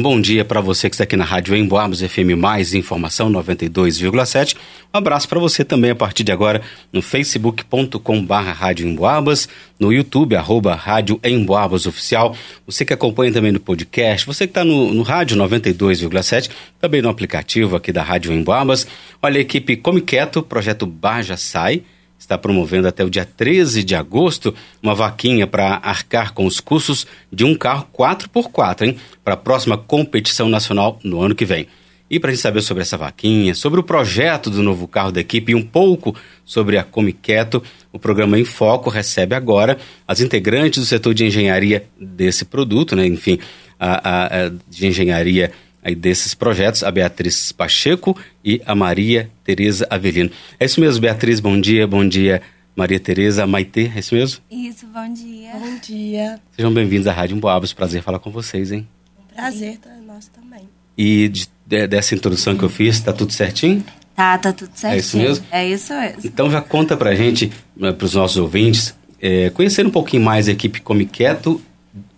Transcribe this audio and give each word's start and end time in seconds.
Bom 0.00 0.20
dia 0.20 0.42
para 0.42 0.60
você 0.60 0.88
que 0.88 0.94
está 0.94 1.04
aqui 1.04 1.16
na 1.16 1.24
Rádio 1.24 1.54
Emboabas 1.54 2.00
FM 2.00 2.34
Mais 2.36 2.72
Informação 2.72 3.30
92,7. 3.30 4.56
Um 4.92 4.98
abraço 4.98 5.28
para 5.28 5.38
você 5.38 5.64
também 5.64 5.90
a 5.90 5.94
partir 5.94 6.24
de 6.24 6.32
agora 6.32 6.62
no 6.90 7.02
facebook.com 7.02 8.26
Rádio 8.26 8.88
Emboabas, 8.88 9.48
no 9.78 9.92
YouTube, 9.92 10.34
arroba 10.34 10.74
Rádio 10.74 11.20
Emboabas 11.22 11.86
Oficial. 11.86 12.34
Você 12.66 12.86
que 12.86 12.94
acompanha 12.94 13.32
também 13.32 13.52
no 13.52 13.60
podcast, 13.60 14.26
você 14.26 14.46
que 14.46 14.52
está 14.52 14.64
no, 14.64 14.94
no 14.94 15.02
Rádio 15.02 15.36
92,7, 15.36 16.50
também 16.80 17.02
no 17.02 17.10
aplicativo 17.10 17.76
aqui 17.76 17.92
da 17.92 18.02
Rádio 18.02 18.32
Emboabas. 18.32 18.86
Olha, 19.22 19.38
a 19.38 19.42
equipe 19.42 19.76
Come 19.76 20.00
Quieto, 20.00 20.42
projeto 20.42 20.86
Baja 20.86 21.36
Sai, 21.36 21.82
está 22.22 22.38
promovendo 22.38 22.86
até 22.86 23.04
o 23.04 23.10
dia 23.10 23.24
13 23.24 23.82
de 23.82 23.96
agosto 23.96 24.54
uma 24.80 24.94
vaquinha 24.94 25.44
para 25.44 25.80
arcar 25.82 26.32
com 26.32 26.46
os 26.46 26.60
custos 26.60 27.04
de 27.32 27.44
um 27.44 27.52
carro 27.56 27.88
4x4, 27.92 28.82
hein? 28.82 28.96
Para 29.24 29.34
a 29.34 29.36
próxima 29.36 29.76
competição 29.76 30.48
nacional 30.48 31.00
no 31.02 31.20
ano 31.20 31.34
que 31.34 31.44
vem. 31.44 31.66
E 32.08 32.20
para 32.20 32.30
a 32.30 32.32
gente 32.32 32.42
saber 32.42 32.62
sobre 32.62 32.82
essa 32.82 32.96
vaquinha, 32.96 33.54
sobre 33.54 33.80
o 33.80 33.82
projeto 33.82 34.50
do 34.50 34.62
novo 34.62 34.86
carro 34.86 35.10
da 35.10 35.20
equipe 35.20 35.50
e 35.50 35.54
um 35.54 35.62
pouco 35.62 36.14
sobre 36.44 36.78
a 36.78 36.84
Comiqueto, 36.84 37.60
o 37.92 37.98
programa 37.98 38.38
Em 38.38 38.44
Foco 38.44 38.88
recebe 38.88 39.34
agora 39.34 39.76
as 40.06 40.20
integrantes 40.20 40.78
do 40.78 40.86
setor 40.86 41.14
de 41.14 41.26
engenharia 41.26 41.86
desse 42.00 42.44
produto, 42.44 42.94
né? 42.94 43.04
enfim, 43.04 43.40
a, 43.80 44.10
a, 44.10 44.26
a 44.26 44.52
de 44.68 44.86
engenharia 44.86 45.50
aí 45.82 45.94
desses 45.94 46.34
projetos, 46.34 46.84
a 46.84 46.90
Beatriz 46.90 47.50
Pacheco 47.50 48.16
e 48.44 48.62
a 48.64 48.74
Maria 48.74 49.28
Tereza 49.42 49.86
Avelino. 49.90 50.30
É 50.58 50.64
isso 50.64 50.80
mesmo, 50.80 51.00
Beatriz, 51.00 51.40
bom 51.40 51.60
dia, 51.60 51.86
bom 51.86 52.06
dia, 52.06 52.40
Maria 52.74 53.00
Tereza, 53.00 53.46
Maitê, 53.46 53.90
é 53.94 53.98
isso 53.98 54.14
mesmo? 54.14 54.40
Isso, 54.50 54.86
bom 54.86 55.12
dia. 55.12 55.50
Bom 55.52 55.78
dia. 55.78 56.40
Sejam 56.56 56.72
bem-vindos 56.72 57.06
à 57.06 57.12
Rádio 57.12 57.36
Emboabas, 57.36 57.72
prazer 57.72 58.02
falar 58.02 58.18
com 58.18 58.30
vocês, 58.30 58.70
hein? 58.72 58.88
Prazer, 59.34 59.78
tá 59.78 59.90
nosso 60.06 60.30
também. 60.30 60.68
E 60.96 61.28
de, 61.28 61.48
de, 61.66 61.86
dessa 61.86 62.14
introdução 62.14 62.56
que 62.56 62.62
eu 62.62 62.68
fiz, 62.70 63.00
tá 63.00 63.12
tudo 63.12 63.32
certinho? 63.32 63.84
Tá, 64.14 64.38
tá 64.38 64.52
tudo 64.52 64.70
certinho. 64.74 64.94
É 64.94 64.98
isso 64.98 65.16
mesmo? 65.18 65.46
É 65.50 65.68
isso 65.68 65.92
mesmo. 65.94 66.20
Então 66.24 66.50
já 66.50 66.60
conta 66.60 66.96
pra 66.96 67.14
gente, 67.14 67.52
né, 67.76 67.92
para 67.92 68.04
os 68.04 68.14
nossos 68.14 68.36
ouvintes, 68.36 68.94
é, 69.20 69.50
conhecer 69.50 69.86
um 69.86 69.90
pouquinho 69.90 70.22
mais 70.22 70.48
a 70.48 70.52
equipe 70.52 70.80
Come 70.80 71.06
Quieto 71.06 71.60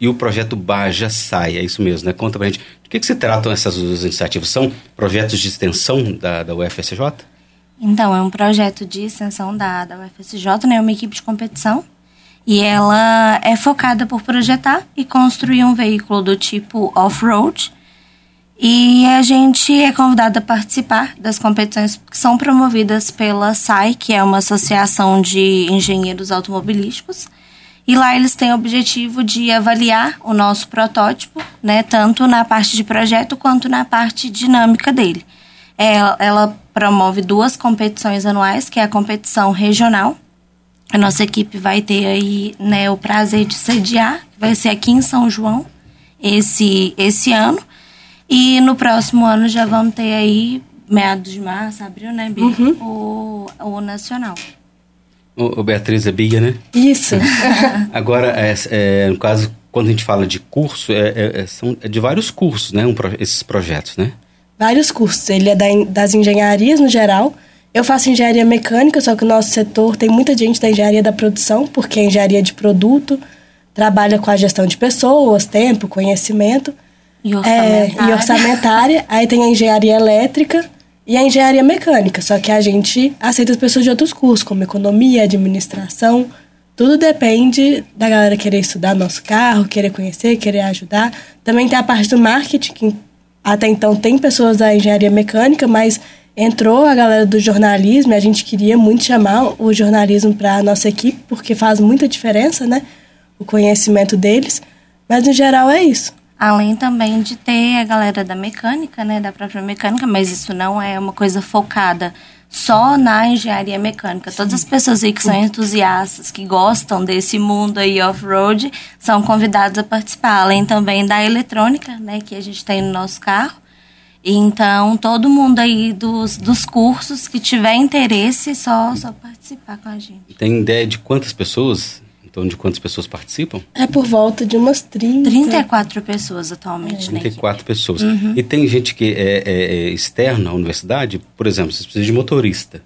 e 0.05 0.09
o 0.09 0.13
projeto 0.13 0.55
Baja 0.55 1.09
Sai, 1.09 1.57
é 1.57 1.65
isso 1.65 1.81
mesmo, 1.81 2.07
né? 2.07 2.13
Conta 2.13 2.39
pra 2.39 2.47
gente 2.47 2.59
de 2.59 2.91
que, 2.91 3.01
que 3.01 3.07
se 3.07 3.15
tratam 3.15 3.51
essas 3.51 3.75
duas 3.77 4.03
iniciativas? 4.03 4.51
São 4.51 4.71
projetos 4.95 5.41
de 5.41 5.49
extensão 5.49 6.13
da, 6.13 6.43
da 6.43 6.55
UFSJ? 6.55 6.99
Então, 7.81 8.15
é 8.15 8.21
um 8.21 8.29
projeto 8.29 8.85
de 8.85 9.07
extensão 9.07 9.57
da, 9.57 9.87
da 9.87 9.97
UFSJ, 9.97 10.67
né? 10.67 10.79
Uma 10.79 10.93
equipe 10.93 11.15
de 11.15 11.23
competição. 11.23 11.83
E 12.47 12.61
ela 12.61 13.41
é 13.43 13.57
focada 13.57 14.05
por 14.05 14.21
projetar 14.21 14.83
e 14.95 15.07
construir 15.07 15.65
um 15.65 15.75
veículo 15.75 16.21
do 16.21 16.37
tipo 16.37 16.93
off-road. 16.95 17.73
E 18.61 19.07
a 19.07 19.23
gente 19.23 19.73
é 19.73 19.91
convidado 19.91 20.39
a 20.39 20.43
participar 20.43 21.15
das 21.19 21.39
competições 21.39 21.99
que 22.11 22.19
são 22.19 22.37
promovidas 22.37 23.11
pela 23.11 23.55
SAI, 23.55 23.95
que 23.95 24.13
é 24.13 24.23
uma 24.23 24.37
associação 24.37 25.23
de 25.23 25.67
engenheiros 25.71 26.31
automobilísticos. 26.31 27.27
E 27.87 27.95
lá 27.95 28.17
eles 28.17 28.35
têm 28.35 28.51
o 28.53 28.55
objetivo 28.55 29.23
de 29.23 29.51
avaliar 29.51 30.17
o 30.23 30.33
nosso 30.33 30.69
protótipo, 30.69 31.43
né, 31.63 31.83
tanto 31.83 32.27
na 32.27 32.45
parte 32.45 32.77
de 32.77 32.85
projeto 32.85 33.37
quanto 33.37 33.69
na 33.69 33.85
parte 33.85 34.31
dinâmica 34.31 34.91
dele. 34.91 35.25
Ela, 35.77 36.17
ela 36.19 36.59
promove 36.73 37.21
duas 37.21 37.57
competições 37.57 38.25
anuais, 38.25 38.71
que 38.71 38.81
é 38.81 38.85
a 38.85 38.89
competição 38.89 39.53
regional. 39.53 40.17
A 40.91 40.97
nossa 40.97 41.25
equipe 41.25 41.59
vai 41.59 41.83
ter 41.83 42.07
aí 42.07 42.55
né, 42.59 42.91
o 42.91 42.97
prazer 42.97 43.45
de 43.45 43.55
sediar, 43.55 44.21
vai 44.39 44.55
ser 44.55 44.71
aqui 44.71 44.91
em 44.91 45.03
São 45.03 45.29
João 45.29 45.67
esse, 46.21 46.95
esse 46.97 47.33
ano. 47.33 47.59
E 48.29 48.61
no 48.63 48.75
próximo 48.75 49.27
ano 49.27 49.47
já 49.47 49.67
vamos 49.67 49.95
ter 49.95 50.15
aí, 50.15 50.63
meados 50.89 51.31
de 51.31 51.41
março, 51.41 51.85
abril, 51.85 52.13
né, 52.13 52.31
Bia? 52.31 52.45
Uhum. 52.45 52.71
O, 52.81 53.47
o 53.61 53.81
nacional. 53.83 54.35
O, 55.37 55.61
o 55.61 55.65
Beatriz 55.65 56.07
é 56.07 56.13
Bia, 56.13 56.41
né? 56.41 56.55
Isso. 56.73 57.17
Agora, 57.93 58.35
é, 58.37 58.55
é, 58.71 59.09
no 59.09 59.19
caso, 59.19 59.51
quando 59.73 59.89
a 59.89 59.91
gente 59.91 60.05
fala 60.05 60.27
de 60.27 60.39
curso, 60.39 60.93
é, 60.93 61.41
é, 61.43 61.47
são 61.47 61.77
de 61.77 62.01
vários 62.01 62.31
cursos, 62.31 62.73
né? 62.73 62.87
Um, 62.87 62.95
esses 63.19 63.43
projetos, 63.43 63.97
né? 63.97 64.13
Vários 64.59 64.93
cursos. 64.93 65.29
Ele 65.29 65.51
é 65.51 65.57
da, 65.57 65.67
das 65.89 66.15
engenharias 66.15 66.79
no 66.79 66.89
geral. 66.89 67.35
Eu 67.73 67.83
faço 67.83 68.09
engenharia 68.09 68.45
mecânica, 68.45 69.01
só 69.01 69.17
que 69.17 69.25
o 69.25 69.27
nosso 69.27 69.51
setor 69.51 69.97
tem 69.97 70.09
muita 70.09 70.37
gente 70.37 70.61
da 70.61 70.71
engenharia 70.71 71.03
da 71.03 71.13
produção, 71.13 71.67
porque 71.67 71.99
é 71.99 72.05
engenharia 72.05 72.41
de 72.41 72.55
produto, 72.55 73.19
trabalha 73.75 74.17
com 74.21 74.31
a 74.31 74.37
gestão 74.37 74.65
de 74.65 74.77
pessoas, 74.77 75.45
tempo, 75.45 75.89
conhecimento. 75.89 76.73
E 77.25 77.35
orçamentária. 77.35 77.95
É, 77.99 78.09
e 78.09 78.13
orçamentária. 78.13 79.05
Aí 79.09 79.27
tem 79.27 79.43
a 79.43 79.49
engenharia 79.49 79.97
elétrica 79.97 80.65
e 81.07 81.17
a 81.17 81.23
engenharia 81.23 81.63
mecânica. 81.63 82.23
Só 82.23 82.39
que 82.39 82.51
a 82.51 82.61
gente 82.61 83.15
aceita 83.21 83.53
as 83.53 83.59
pessoas 83.59 83.85
de 83.85 83.91
outros 83.91 84.13
cursos, 84.13 84.43
como 84.43 84.63
economia, 84.63 85.23
administração. 85.23 86.27
Tudo 86.77 86.97
depende 86.97 87.85
da 87.97 88.09
galera 88.09 88.37
querer 88.37 88.59
estudar 88.59 88.95
nosso 88.95 89.23
carro, 89.23 89.67
querer 89.67 89.91
conhecer, 89.91 90.37
querer 90.37 90.61
ajudar. 90.61 91.13
Também 91.43 91.69
tem 91.69 91.79
a 91.79 91.83
parte 91.83 92.09
do 92.09 92.19
marketing, 92.19 92.73
que 92.73 92.97
até 93.43 93.69
então 93.69 93.95
tem 93.95 94.19
pessoas 94.19 94.57
da 94.57 94.75
engenharia 94.75 95.11
mecânica, 95.11 95.69
mas 95.69 96.01
entrou 96.37 96.85
a 96.85 96.95
galera 96.95 97.25
do 97.25 97.39
jornalismo 97.39 98.13
e 98.13 98.17
a 98.17 98.21
gente 98.21 98.45
queria 98.45 98.77
muito 98.77 99.05
chamar 99.05 99.55
o 99.61 99.73
jornalismo 99.73 100.35
para 100.35 100.57
a 100.57 100.63
nossa 100.63 100.89
equipe, 100.89 101.19
porque 101.29 101.55
faz 101.55 101.79
muita 101.79 102.09
diferença, 102.09 102.67
né? 102.67 102.83
O 103.39 103.45
conhecimento 103.45 104.17
deles. 104.17 104.61
Mas 105.09 105.27
no 105.27 105.33
geral 105.33 105.71
é 105.71 105.83
isso. 105.83 106.13
Além 106.39 106.75
também 106.75 107.23
de 107.23 107.37
ter 107.37 107.79
a 107.79 107.85
galera 107.85 108.25
da 108.25 108.35
mecânica, 108.35 109.05
né, 109.05 109.21
da 109.21 109.33
própria 109.33 109.63
mecânica, 109.63 110.07
mas 110.07 110.31
isso 110.31 110.53
não 110.53 110.81
é 110.81 110.99
uma 110.99 111.13
coisa 111.13 111.41
focada 111.41 112.13
só 112.49 112.97
na 112.97 113.27
engenharia 113.27 113.79
mecânica. 113.79 114.31
Todas 114.31 114.55
as 114.55 114.65
pessoas 114.65 115.03
aí 115.03 115.13
que 115.13 115.23
são 115.23 115.35
entusiastas, 115.35 116.31
que 116.31 116.45
gostam 116.45 117.05
desse 117.05 117.39
mundo 117.39 117.79
aí 117.79 118.01
off-road, 118.01 118.71
são 118.99 119.23
convidadas 119.23 119.77
a 119.79 119.83
participar. 119.83 120.43
Além 120.43 120.65
também 120.65 121.05
da 121.05 121.25
eletrônica, 121.25 121.99
né, 121.99 122.21
que 122.21 122.35
a 122.35 122.41
gente 122.41 122.65
tem 122.65 122.81
no 122.81 122.93
nosso 122.93 123.21
carro. 123.21 123.57
Então, 124.25 124.97
todo 124.97 125.29
mundo 125.29 125.59
aí 125.59 125.93
dos, 125.93 126.37
dos 126.37 126.65
cursos 126.65 127.27
que 127.29 127.39
tiver 127.41 127.75
interesse, 127.75 128.55
só, 128.55 128.95
só 128.97 129.13
participar 129.13 129.77
com 129.79 129.89
a 129.89 129.99
gente. 129.99 130.35
Tem 130.39 130.61
ideia 130.61 130.87
de 130.87 130.99
quantas 130.99 131.33
pessoas 131.33 132.04
então, 132.35 132.49
de 132.49 132.57
quantas 132.57 132.81
pessoas 132.81 133.07
participam? 133.07 133.61
É 133.73 133.87
por 133.87 134.05
volta 134.05 134.45
de 134.45 134.57
umas 134.57 134.83
30. 134.83 135.31
34 135.31 136.03
pessoas 136.03 136.51
atualmente, 136.51 137.07
é. 137.07 137.11
34 137.11 137.65
pessoas. 137.65 138.03
Uhum. 138.03 138.35
E 138.37 138.43
tem 138.43 138.67
gente 138.67 138.93
que 138.93 139.13
é, 139.13 139.45
é, 139.47 139.53
é, 139.53 139.91
externa 139.91 140.51
à 140.51 140.53
universidade, 140.53 141.21
por 141.37 141.47
exemplo, 141.47 141.71
você 141.71 141.85
precisa 141.85 142.05
de 142.05 142.13
motorista, 142.13 142.83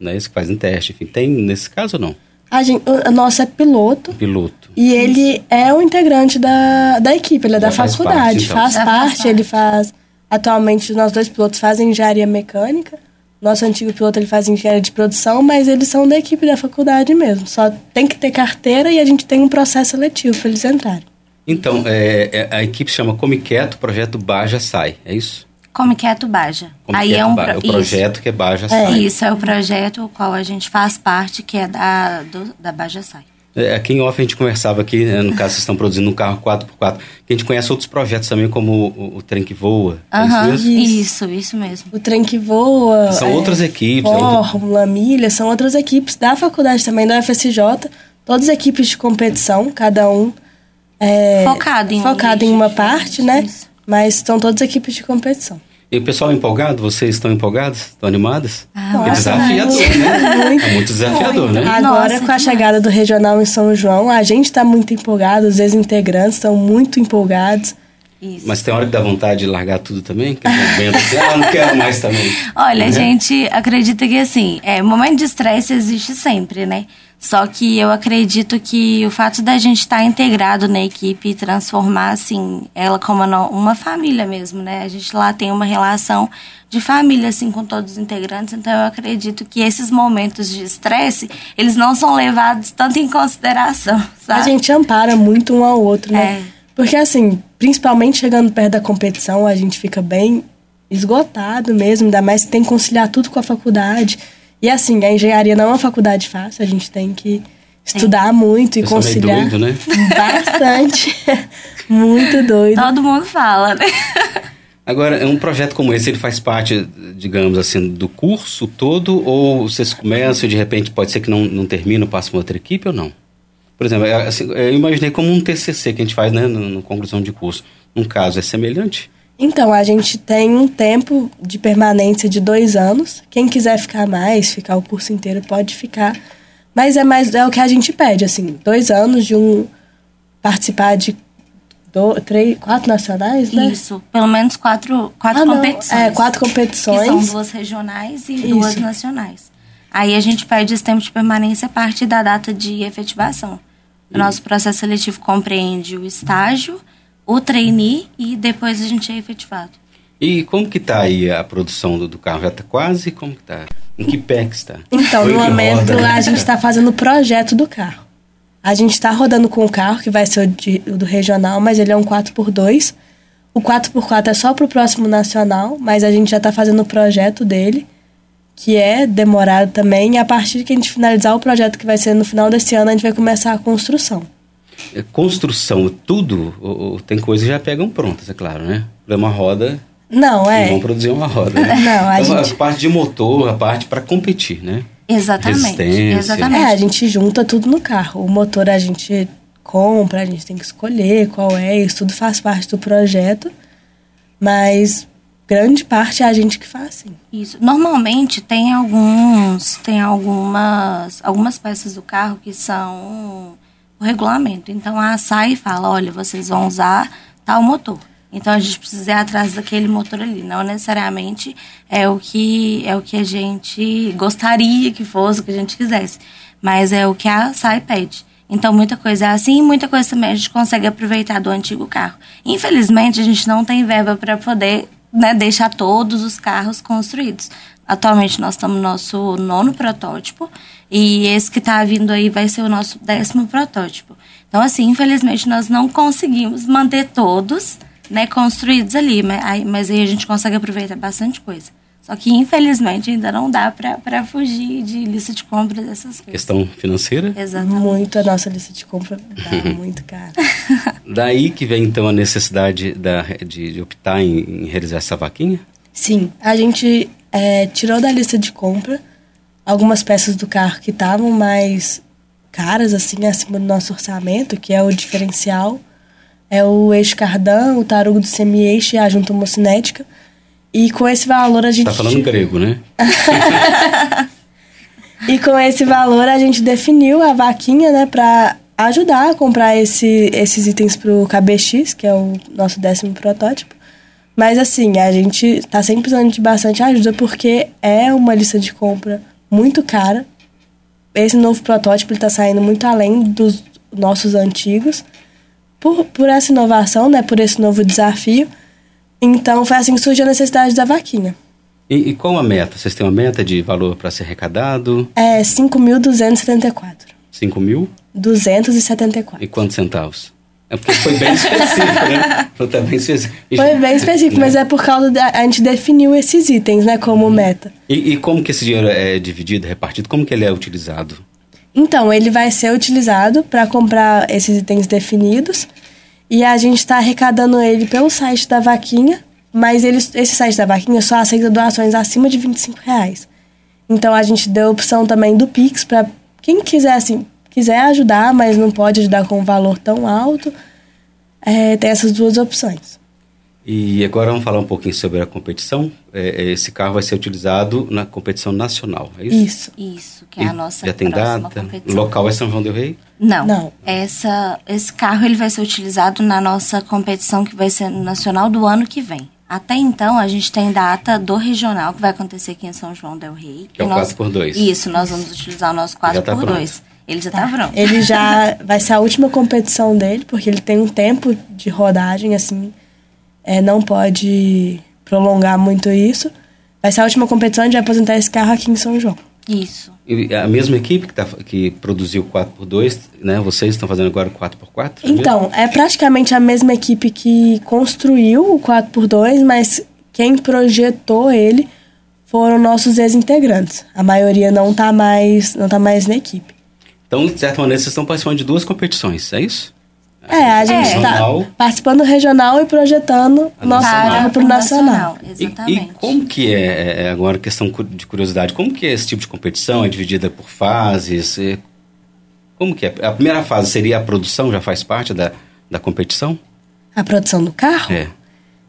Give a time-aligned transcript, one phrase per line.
[0.00, 0.16] né?
[0.16, 1.04] Esse que faz um teste, enfim.
[1.04, 2.16] Tem nesse caso ou não?
[2.50, 4.14] A, gente, o nosso é piloto.
[4.14, 4.70] Piloto.
[4.74, 4.96] E Isso.
[4.96, 8.18] ele é um integrante da, da equipe, ele é Já da faz faculdade.
[8.18, 8.56] Parte, então.
[8.56, 9.94] Faz, parte, parte, ele faz.
[10.30, 12.98] Atualmente, nós dois pilotos fazem engenharia mecânica.
[13.40, 17.14] Nosso antigo piloto ele faz engenharia de produção, mas eles são da equipe da faculdade
[17.14, 17.46] mesmo.
[17.46, 21.04] Só tem que ter carteira e a gente tem um processo seletivo para eles entrarem.
[21.46, 25.46] Então, é, é, a equipe chama Come Quieto, projeto Baja Sai, é isso?
[25.72, 26.70] Come Quieto Baja.
[26.84, 27.58] Come Aí Quieto, é um pro...
[27.58, 28.22] o projeto isso.
[28.22, 28.94] que é Baja Sai.
[28.94, 32.54] É, isso é o projeto o qual a gente faz parte, que é da, do,
[32.58, 33.24] da Baja Sai.
[33.56, 36.12] É, aqui em off a gente conversava aqui, né, no caso vocês estão produzindo um
[36.12, 39.98] carro 4x4, que a gente conhece outros projetos também, como o, o Trem que Voa.
[40.12, 41.86] Uhum, é isso, isso, isso, mesmo.
[41.90, 43.10] O Trem que Voa.
[43.12, 44.10] São é, outras equipes.
[44.10, 47.88] Fórmula, é Milha, são outras equipes da faculdade também, da UFSJ.
[48.26, 50.32] Todas equipes de competição, cada um
[51.00, 53.42] é, focado em, focado em uma parte, né?
[53.42, 53.70] Isso.
[53.86, 55.58] Mas são todas equipes de competição.
[55.90, 56.82] E o pessoal empolgado?
[56.82, 57.80] Vocês estão empolgados?
[57.90, 58.66] Estão animadas?
[58.74, 60.46] Ah, é desafiador, né?
[60.46, 60.64] Muito.
[60.64, 61.60] É muito desafiador, né?
[61.64, 65.46] Agora, Nossa, com a chegada do regional em São João, a gente está muito empolgado,
[65.46, 67.76] os ex-integrantes estão muito empolgados.
[68.20, 68.48] Isso.
[68.48, 70.34] Mas tem hora que dá vontade de largar tudo também?
[70.34, 72.32] Que assim, ah, não quero mais também.
[72.56, 72.86] Olha, né?
[72.86, 76.86] a gente acredita que assim, é, momento de estresse existe sempre, né?
[77.18, 82.10] Só que eu acredito que o fato da gente estar integrado na equipe e transformar,
[82.10, 84.82] assim, ela como uma família mesmo, né?
[84.82, 86.30] A gente lá tem uma relação
[86.68, 88.54] de família, assim, com todos os integrantes.
[88.54, 94.00] Então, eu acredito que esses momentos de estresse, eles não são levados tanto em consideração,
[94.20, 94.40] sabe?
[94.40, 96.42] A gente ampara muito um ao outro, né?
[96.42, 96.56] É.
[96.74, 100.44] Porque, assim, principalmente chegando perto da competição, a gente fica bem
[100.90, 104.18] esgotado mesmo, ainda mais que tem que conciliar tudo com a faculdade.
[104.60, 107.42] E assim, a engenharia não é uma faculdade fácil, a gente tem que
[107.84, 109.48] estudar muito e Eu conciliar.
[109.48, 109.76] Doido, né?
[110.16, 111.14] Bastante.
[111.88, 112.80] muito doido.
[112.80, 113.86] Todo mundo fala, né?
[114.84, 116.86] Agora, um projeto como esse, ele faz parte,
[117.16, 119.22] digamos assim, do curso todo?
[119.24, 122.56] Ou vocês começam e de repente pode ser que não, não termina, passa uma outra
[122.56, 123.12] equipe ou não?
[123.76, 126.60] Por exemplo, é, assim, eu imaginei como um TCC que a gente faz né, no,
[126.60, 127.64] no conclusão de curso.
[127.94, 129.10] Um caso é semelhante?
[129.38, 133.22] Então, a gente tem um tempo de permanência de dois anos.
[133.28, 136.16] Quem quiser ficar mais, ficar o curso inteiro, pode ficar.
[136.74, 139.66] Mas é mais é o que a gente pede, assim, dois anos de um
[140.40, 141.16] participar de
[141.92, 143.68] do, três, quatro nacionais, né?
[143.68, 146.00] Isso, pelo menos quatro, quatro ah, competições.
[146.00, 147.00] É, quatro competições.
[147.00, 148.48] Que são duas regionais e Isso.
[148.48, 149.50] duas nacionais.
[149.90, 153.58] Aí a gente pede esse tempo de permanência a partir da data de efetivação.
[154.12, 156.80] O nosso processo seletivo compreende o estágio,
[157.26, 159.72] o trainee e depois a gente é efetivado.
[160.20, 162.42] E como que está aí a produção do, do, carro?
[162.42, 163.10] Já está quase?
[163.10, 163.66] Como que está?
[163.98, 164.76] Em que pé que está?
[164.90, 168.06] Então, Foi no momento roda, a gente está fazendo o projeto do carro.
[168.62, 171.60] A gente está rodando com o carro, que vai ser o, de, o do regional,
[171.60, 172.94] mas ele é um 4x2.
[173.52, 176.84] O 4x4 é só para o próximo nacional, mas a gente já está fazendo o
[176.84, 177.86] projeto dele,
[178.54, 180.14] que é demorado também.
[180.14, 182.74] E a partir que a gente finalizar o projeto, que vai ser no final desse
[182.74, 184.22] ano, a gente vai começar a construção.
[184.94, 188.84] É, construção, tudo, tem coisas que já pegam prontas, é claro, né?
[189.08, 189.80] É uma roda.
[190.08, 190.68] Não, é.
[190.68, 191.60] Vão produzir uma roda.
[191.60, 191.74] Né?
[191.80, 192.52] Não, a, então, gente...
[192.52, 194.84] a parte de motor, a parte para competir, né?
[195.08, 195.82] Exatamente.
[195.82, 196.62] Exatamente.
[196.62, 198.24] É, a gente junta tudo no carro.
[198.24, 199.28] O motor a gente
[199.62, 203.50] compra, a gente tem que escolher qual é, isso tudo faz parte do projeto.
[204.38, 205.06] Mas
[205.46, 207.10] grande parte é a gente que faz, sim.
[207.32, 207.58] Isso.
[207.60, 213.56] Normalmente tem alguns, tem algumas, algumas peças do carro que são
[213.98, 214.70] o regulamento.
[214.70, 217.10] Então a SAI fala, olha, vocês vão usar
[217.44, 217.98] tal motor.
[218.32, 221.56] Então a gente precisa ir atrás daquele motor ali, não necessariamente
[221.88, 225.76] é o que é o que a gente gostaria que fosse, o que a gente
[225.76, 226.18] quisesse,
[226.60, 228.26] mas é o que a SAI pede.
[228.48, 232.18] Então muita coisa é assim, muita coisa também a gente consegue aproveitar do antigo carro.
[232.44, 237.50] Infelizmente a gente não tem verba para poder né, deixar todos os carros construídos.
[237.86, 240.50] Atualmente nós estamos no nosso nono protótipo
[240.90, 244.16] e esse que está vindo aí vai ser o nosso décimo protótipo.
[244.48, 247.78] Então, assim, infelizmente nós não conseguimos manter todos
[248.10, 251.70] né, construídos ali, mas aí, mas aí a gente consegue aproveitar bastante coisa.
[252.06, 256.26] Só que, infelizmente, ainda não dá para fugir de lista de compras dessas coisas.
[256.26, 257.34] Questão financeira?
[257.36, 257.80] Exatamente.
[257.80, 260.32] Muito a nossa lista de compra dá muito caro.
[261.04, 265.58] Daí que vem, então, a necessidade da, de, de optar em, em realizar essa vaquinha?
[265.92, 269.00] Sim, a gente é, tirou da lista de compra
[269.64, 272.00] algumas peças do carro que estavam mais
[272.52, 275.78] caras, assim, acima do nosso orçamento, que é o diferencial.
[276.48, 280.06] É o eixo cardan, o tarugo do semi-eixo e a junta homocinética.
[280.72, 281.86] E com esse valor a gente...
[281.86, 282.78] Tá falando grego, né?
[285.28, 290.30] e com esse valor a gente definiu a vaquinha, né, para ajudar a comprar esse,
[290.32, 293.75] esses itens pro KBX, que é o nosso décimo protótipo.
[294.36, 298.74] Mas assim, a gente tá sempre precisando de bastante ajuda porque é uma lista de
[298.74, 300.26] compra muito cara.
[301.14, 305.02] Esse novo protótipo está saindo muito além dos nossos antigos.
[305.80, 308.46] Por, por essa inovação, né, por esse novo desafio.
[309.22, 311.34] Então foi assim que surgiu a necessidade da vaquinha.
[311.88, 312.76] E, e qual a meta?
[312.76, 315.08] Vocês têm uma meta de valor para ser arrecadado?
[315.14, 316.96] É 5.274.
[317.30, 317.88] 5 mil?
[318.14, 319.42] 274.
[319.42, 320.35] E quantos centavos?
[320.68, 322.50] É porque foi bem específico, né?
[322.56, 323.56] Foi bem específico.
[323.56, 325.28] Foi bem específico, mas é por causa da.
[325.28, 327.72] A gente definiu esses itens, né, como meta.
[327.88, 330.08] E, e, como que esse dinheiro é dividido, repartido?
[330.08, 331.18] Como que ele é utilizado?
[331.72, 335.68] Então, ele vai ser utilizado para comprar esses itens definidos.
[336.28, 340.66] E a gente está arrecadando ele pelo site da Vaquinha, mas ele, esse site da
[340.66, 343.28] Vaquinha só aceita doações acima de 25 reais.
[343.88, 346.06] Então a gente deu a opção também do Pix para
[346.42, 347.24] quem quiser, assim,
[347.56, 350.52] quiser ajudar, mas não pode ajudar com um valor tão alto,
[351.40, 353.00] é, tem essas duas opções.
[353.64, 355.90] E agora vamos falar um pouquinho sobre a competição.
[356.12, 359.36] É, é esse carro vai ser utilizado na competição nacional, é isso?
[359.36, 359.96] Isso.
[359.96, 361.62] Isso, que é a nossa Já tem data?
[361.62, 361.96] Competição.
[361.96, 362.98] Local é São João del Rei?
[363.18, 363.46] Não.
[363.46, 363.72] Não.
[363.86, 368.66] Essa, esse carro ele vai ser utilizado na nossa competição que vai ser nacional do
[368.66, 369.30] ano que vem.
[369.48, 373.16] Até então, a gente tem data do regional, que vai acontecer aqui em São João
[373.16, 373.70] del Rei.
[373.72, 374.56] Que é o nós, 4x2.
[374.56, 376.82] Isso, nós vamos utilizar o nosso 4x2.
[377.06, 377.72] Ele já tá, pronto.
[377.74, 382.34] Ele já vai ser a última competição dele, porque ele tem um tempo de rodagem,
[382.34, 382.72] assim,
[383.44, 386.30] é, não pode prolongar muito isso.
[386.82, 389.16] Vai ser a última competição, a gente vai apresentar esse carro aqui em São João.
[389.48, 389.92] Isso.
[390.06, 393.38] E a mesma equipe que, tá, que produziu o 4x2, né?
[393.40, 394.92] Vocês estão fazendo agora o 4x4?
[395.02, 399.82] é Então, é praticamente a mesma equipe que construiu o 4x2, mas
[400.12, 401.68] quem projetou ele
[402.24, 403.84] foram nossos ex-integrantes.
[403.94, 406.55] A maioria não tá mais, não tá mais na equipe.
[407.06, 409.74] Então, de certa maneira, vocês estão participando de duas competições, é isso?
[410.28, 411.46] É, a gente está Regional.
[411.56, 415.16] participando do regional e projetando A nosso carro para o nacional.
[415.22, 415.90] E, Exatamente.
[415.90, 419.28] e como que é, é, agora questão de curiosidade, como que é esse tipo de
[419.28, 419.84] competição?
[419.84, 421.38] É dividida por fases?
[421.38, 421.58] É-
[422.58, 422.94] como que é?
[423.02, 425.30] A primeira fase seria a produção, já faz parte da,
[425.70, 426.36] da competição?
[426.94, 427.92] A produção do carro?
[427.92, 428.08] É.